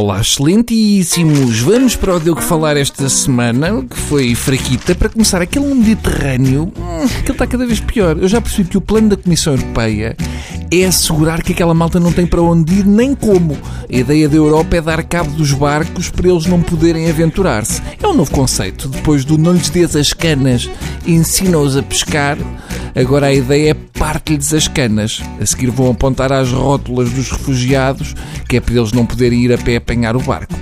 Olá, 0.00 0.20
excelentíssimos! 0.20 1.58
Vamos 1.58 1.96
para 1.96 2.14
o 2.14 2.20
Deu 2.20 2.36
que 2.36 2.44
falar 2.44 2.76
esta 2.76 3.08
semana, 3.08 3.82
que 3.82 3.98
foi 3.98 4.32
fraquita, 4.32 4.94
para 4.94 5.08
começar 5.08 5.42
aquele 5.42 5.74
Mediterrâneo, 5.74 6.72
hum, 6.76 7.08
que 7.24 7.32
está 7.32 7.44
cada 7.48 7.66
vez 7.66 7.80
pior. 7.80 8.16
Eu 8.16 8.28
já 8.28 8.40
percebi 8.40 8.68
que 8.68 8.78
o 8.78 8.80
plano 8.80 9.08
da 9.08 9.16
Comissão 9.16 9.54
Europeia 9.54 10.16
é 10.70 10.84
assegurar 10.84 11.42
que 11.42 11.52
aquela 11.52 11.74
malta 11.74 11.98
não 11.98 12.12
tem 12.12 12.28
para 12.28 12.40
onde 12.40 12.74
ir 12.74 12.86
nem 12.86 13.12
como. 13.12 13.58
A 13.92 13.96
ideia 13.96 14.28
da 14.28 14.36
Europa 14.36 14.76
é 14.76 14.80
dar 14.80 15.02
cabo 15.02 15.32
dos 15.32 15.52
barcos 15.52 16.08
para 16.10 16.28
eles 16.28 16.46
não 16.46 16.62
poderem 16.62 17.10
aventurar-se. 17.10 17.82
É 18.00 18.06
um 18.06 18.14
novo 18.14 18.30
conceito. 18.30 18.88
Depois 18.88 19.24
do 19.24 19.36
não 19.36 19.52
lhes 19.52 19.68
des 19.68 19.96
as 19.96 20.12
canas, 20.12 20.70
ensina-os 21.04 21.76
a 21.76 21.82
pescar, 21.82 22.38
agora 23.00 23.26
a 23.26 23.34
ideia 23.34 23.70
é 23.70 23.74
parte-lhes 23.74 24.52
as 24.52 24.66
canas. 24.66 25.22
A 25.40 25.46
seguir 25.46 25.70
vão 25.70 25.90
apontar 25.90 26.32
às 26.32 26.50
rótulas 26.50 27.10
dos 27.10 27.30
refugiados, 27.30 28.14
que 28.48 28.56
é 28.56 28.60
para 28.60 28.74
eles 28.74 28.92
não 28.92 29.06
poderem 29.06 29.44
ir 29.44 29.52
a 29.52 29.58
pé 29.58 29.76
apanhar 29.76 30.16
o 30.16 30.20
barco. 30.20 30.57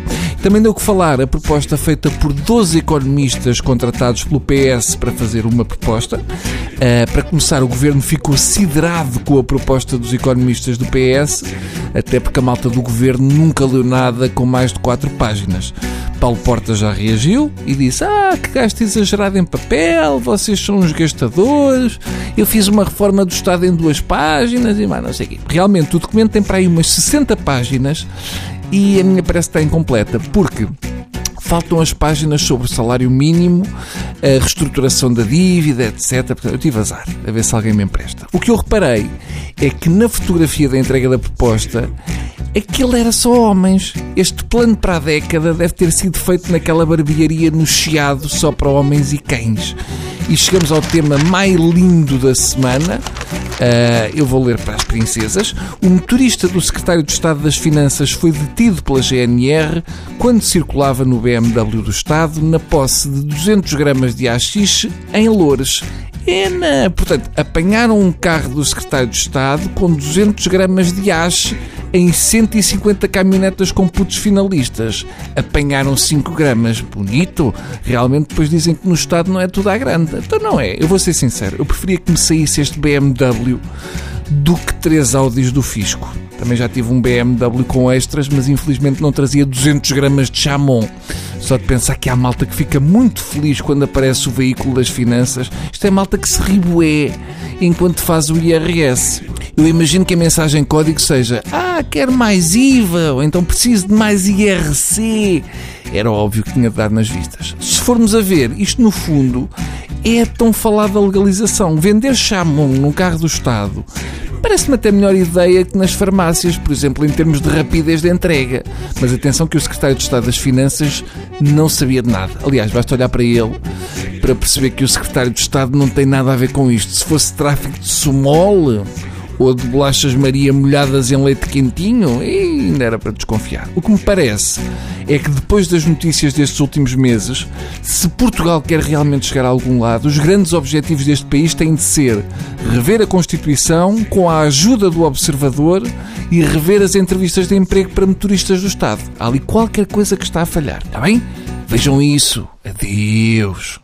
Também 0.46 0.62
deu 0.62 0.72
que 0.72 0.80
falar 0.80 1.20
a 1.20 1.26
proposta 1.26 1.76
feita 1.76 2.08
por 2.08 2.32
12 2.32 2.78
economistas 2.78 3.60
contratados 3.60 4.22
pelo 4.22 4.40
PS 4.40 4.94
para 4.94 5.10
fazer 5.10 5.44
uma 5.44 5.64
proposta. 5.64 6.18
Uh, 6.18 7.10
para 7.10 7.24
começar, 7.24 7.64
o 7.64 7.66
governo 7.66 8.00
ficou 8.00 8.36
siderado 8.36 9.18
com 9.24 9.40
a 9.40 9.42
proposta 9.42 9.98
dos 9.98 10.14
economistas 10.14 10.78
do 10.78 10.86
PS, 10.86 11.42
até 11.92 12.20
porque 12.20 12.38
a 12.38 12.42
malta 12.44 12.70
do 12.70 12.80
governo 12.80 13.28
nunca 13.28 13.66
leu 13.66 13.82
nada 13.82 14.28
com 14.28 14.46
mais 14.46 14.72
de 14.72 14.78
4 14.78 15.10
páginas. 15.10 15.74
Paulo 16.20 16.36
Porta 16.36 16.76
já 16.76 16.92
reagiu 16.92 17.50
e 17.66 17.74
disse: 17.74 18.04
Ah, 18.04 18.38
que 18.40 18.50
gasto 18.50 18.80
exagerado 18.82 19.36
em 19.36 19.44
papel, 19.44 20.20
vocês 20.20 20.58
são 20.64 20.76
uns 20.76 20.92
gastadores. 20.92 21.98
Eu 22.36 22.46
fiz 22.46 22.68
uma 22.68 22.84
reforma 22.84 23.24
do 23.24 23.32
Estado 23.32 23.66
em 23.66 23.74
duas 23.74 24.00
páginas 24.00 24.78
e 24.78 24.86
mais 24.86 25.02
não 25.02 25.12
sei 25.12 25.26
o 25.26 25.28
quê. 25.30 25.40
Realmente, 25.48 25.96
o 25.96 25.98
documento 25.98 26.30
tem 26.30 26.42
para 26.42 26.58
aí 26.58 26.66
umas 26.68 26.88
60 26.88 27.36
páginas 27.36 28.06
e 28.70 29.00
a 29.00 29.04
minha 29.04 29.22
parece 29.22 29.48
que 29.50 29.58
está 29.58 29.62
incompleta, 29.62 30.18
porque 30.32 30.66
faltam 31.46 31.80
as 31.80 31.92
páginas 31.92 32.42
sobre 32.42 32.66
o 32.66 32.68
salário 32.68 33.10
mínimo, 33.10 33.64
a 34.22 34.40
reestruturação 34.40 35.12
da 35.12 35.22
dívida, 35.22 35.84
etc. 35.84 36.26
Portanto, 36.26 36.52
eu 36.52 36.58
tive 36.58 36.78
azar, 36.78 37.04
a 37.26 37.30
ver 37.30 37.44
se 37.44 37.54
alguém 37.54 37.72
me 37.72 37.84
empresta. 37.84 38.26
O 38.32 38.40
que 38.40 38.50
eu 38.50 38.56
reparei 38.56 39.08
é 39.60 39.70
que 39.70 39.88
na 39.88 40.08
fotografia 40.08 40.68
da 40.68 40.78
entrega 40.78 41.08
da 41.08 41.18
proposta, 41.18 41.88
aquilo 42.56 42.96
era 42.96 43.12
só 43.12 43.50
homens. 43.50 43.94
Este 44.16 44.44
plano 44.44 44.76
para 44.76 44.96
a 44.96 45.00
década 45.00 45.54
deve 45.54 45.72
ter 45.72 45.92
sido 45.92 46.18
feito 46.18 46.50
naquela 46.50 46.84
barbearia 46.84 47.50
no 47.50 47.64
Chiado 47.64 48.28
só 48.28 48.50
para 48.50 48.68
homens 48.68 49.12
e 49.12 49.18
cães. 49.18 49.76
E 50.28 50.36
chegamos 50.36 50.72
ao 50.72 50.80
tema 50.80 51.16
mais 51.18 51.54
lindo 51.54 52.18
da 52.18 52.34
semana, 52.34 53.00
Uh, 53.56 54.12
eu 54.14 54.26
vou 54.26 54.44
ler 54.44 54.58
para 54.58 54.74
as 54.74 54.84
princesas. 54.84 55.54
O 55.82 55.88
motorista 55.88 56.46
do 56.46 56.60
secretário 56.60 57.02
de 57.02 57.12
Estado 57.12 57.40
das 57.40 57.56
Finanças 57.56 58.12
foi 58.12 58.30
detido 58.30 58.82
pela 58.82 59.00
GNR 59.00 59.82
quando 60.18 60.42
circulava 60.42 61.04
no 61.04 61.18
BMW 61.20 61.82
do 61.82 61.90
Estado 61.90 62.42
na 62.42 62.58
posse 62.58 63.08
de 63.08 63.22
200 63.22 63.72
gramas 63.74 64.14
de 64.14 64.28
haxixe 64.28 64.92
em 65.12 65.28
Loures. 65.28 65.82
Ena! 66.26 66.90
Portanto, 66.90 67.30
apanharam 67.36 68.00
um 68.00 68.10
carro 68.10 68.54
do 68.54 68.64
secretário 68.64 69.06
de 69.06 69.16
Estado 69.16 69.68
com 69.70 69.92
200 69.92 70.46
gramas 70.48 70.92
de 70.92 71.10
haxixe 71.10 71.56
em 71.96 72.12
150 72.12 73.08
caminhonetas 73.08 73.72
com 73.72 73.88
putos 73.88 74.18
finalistas. 74.18 75.06
Apanharam 75.34 75.96
5 75.96 76.30
gramas. 76.32 76.82
Bonito. 76.82 77.54
Realmente 77.82 78.28
depois 78.28 78.50
dizem 78.50 78.74
que 78.74 78.86
no 78.86 78.94
Estado 78.94 79.32
não 79.32 79.40
é 79.40 79.48
tudo 79.48 79.70
à 79.70 79.78
grande. 79.78 80.14
Então 80.16 80.38
não 80.38 80.60
é. 80.60 80.76
Eu 80.78 80.86
vou 80.86 80.98
ser 80.98 81.14
sincero. 81.14 81.56
Eu 81.58 81.64
preferia 81.64 81.96
que 81.96 82.12
me 82.12 82.18
saísse 82.18 82.60
este 82.60 82.78
BMW 82.78 83.58
do 84.28 84.56
que 84.56 84.74
três 84.74 85.14
Audis 85.14 85.50
do 85.50 85.62
Fisco. 85.62 86.06
Também 86.38 86.54
já 86.54 86.68
tive 86.68 86.92
um 86.92 87.00
BMW 87.00 87.64
com 87.66 87.90
extras, 87.90 88.28
mas 88.28 88.46
infelizmente 88.46 89.00
não 89.00 89.10
trazia 89.10 89.46
200 89.46 89.90
gramas 89.92 90.30
de 90.30 90.38
chamon. 90.38 90.86
Só 91.40 91.56
de 91.56 91.64
pensar 91.64 91.94
que 91.96 92.10
há 92.10 92.16
malta 92.16 92.44
que 92.44 92.54
fica 92.54 92.78
muito 92.78 93.22
feliz 93.22 93.62
quando 93.62 93.84
aparece 93.84 94.28
o 94.28 94.32
veículo 94.32 94.74
das 94.74 94.90
finanças. 94.90 95.50
Isto 95.72 95.86
é 95.86 95.90
malta 95.90 96.18
que 96.18 96.28
se 96.28 96.42
ribué 96.42 97.10
enquanto 97.58 98.00
faz 98.00 98.28
o 98.28 98.36
IRS. 98.36 99.22
Eu 99.56 99.66
imagino 99.66 100.04
que 100.04 100.14
a 100.14 100.16
mensagem 100.16 100.62
código 100.62 101.00
seja 101.00 101.42
Ah, 101.50 101.82
quero 101.90 102.12
mais 102.12 102.54
IVA, 102.54 103.12
ou 103.14 103.22
então 103.22 103.42
preciso 103.42 103.88
de 103.88 103.94
mais 103.94 104.28
IRC. 104.28 105.42
Era 105.92 106.10
óbvio 106.10 106.42
que 106.44 106.52
tinha 106.52 106.68
de 106.68 106.76
dar 106.76 106.90
nas 106.90 107.08
vistas. 107.08 107.56
Se 107.60 107.80
formos 107.80 108.14
a 108.14 108.20
ver, 108.20 108.52
isto 108.58 108.82
no 108.82 108.90
fundo 108.90 109.48
é 110.04 110.24
tão 110.26 110.52
falada 110.52 111.00
legalização. 111.00 111.76
Vender 111.76 112.14
chamon 112.14 112.68
num 112.68 112.92
carro 112.92 113.18
do 113.18 113.26
Estado 113.26 113.84
parece-me 114.46 114.76
até 114.76 114.92
melhor 114.92 115.12
ideia 115.12 115.64
que 115.64 115.76
nas 115.76 115.92
farmácias, 115.92 116.56
por 116.56 116.70
exemplo, 116.70 117.04
em 117.04 117.08
termos 117.08 117.40
de 117.40 117.48
rapidez 117.48 118.00
de 118.02 118.08
entrega. 118.08 118.62
Mas 119.00 119.12
atenção 119.12 119.44
que 119.44 119.56
o 119.56 119.60
Secretário 119.60 119.96
de 119.96 120.04
Estado 120.04 120.26
das 120.26 120.38
Finanças 120.38 121.02
não 121.40 121.68
sabia 121.68 122.00
de 122.00 122.08
nada. 122.08 122.32
Aliás, 122.44 122.70
basta 122.70 122.94
olhar 122.94 123.08
para 123.08 123.24
ele 123.24 123.58
para 124.20 124.36
perceber 124.36 124.70
que 124.70 124.84
o 124.84 124.88
Secretário 124.88 125.32
de 125.32 125.40
Estado 125.40 125.76
não 125.76 125.88
tem 125.88 126.06
nada 126.06 126.32
a 126.32 126.36
ver 126.36 126.52
com 126.52 126.70
isto. 126.70 126.92
Se 126.92 127.04
fosse 127.04 127.32
tráfico 127.34 127.76
de 127.76 127.88
sumol 127.88 128.84
ou 129.38 129.54
de 129.54 129.66
bolachas 129.66 130.14
Maria 130.14 130.52
molhadas 130.52 131.10
em 131.10 131.22
leite 131.22 131.48
quentinho, 131.48 132.20
ainda 132.20 132.84
era 132.84 132.98
para 132.98 133.12
desconfiar. 133.12 133.68
O 133.74 133.82
que 133.82 133.90
me 133.90 133.98
parece 133.98 134.60
é 135.08 135.18
que 135.18 135.30
depois 135.30 135.68
das 135.68 135.84
notícias 135.84 136.32
destes 136.32 136.60
últimos 136.60 136.94
meses, 136.94 137.46
se 137.82 138.08
Portugal 138.08 138.60
quer 138.60 138.80
realmente 138.80 139.26
chegar 139.26 139.44
a 139.44 139.48
algum 139.48 139.80
lado, 139.80 140.06
os 140.06 140.18
grandes 140.18 140.52
objetivos 140.52 141.04
deste 141.04 141.26
país 141.26 141.54
têm 141.54 141.74
de 141.74 141.82
ser 141.82 142.24
rever 142.72 143.00
a 143.02 143.06
Constituição 143.06 144.02
com 144.04 144.28
a 144.28 144.40
ajuda 144.40 144.90
do 144.90 145.02
Observador 145.02 145.82
e 146.30 146.42
rever 146.42 146.82
as 146.82 146.94
entrevistas 146.94 147.48
de 147.48 147.56
emprego 147.56 147.90
para 147.90 148.06
motoristas 148.06 148.62
do 148.62 148.66
Estado. 148.66 149.00
Há 149.18 149.26
ali 149.26 149.38
qualquer 149.38 149.86
coisa 149.86 150.16
que 150.16 150.24
está 150.24 150.42
a 150.42 150.46
falhar, 150.46 150.82
está 150.84 151.00
bem? 151.00 151.22
Vejam 151.68 152.00
isso. 152.00 152.46
Adeus. 152.64 153.80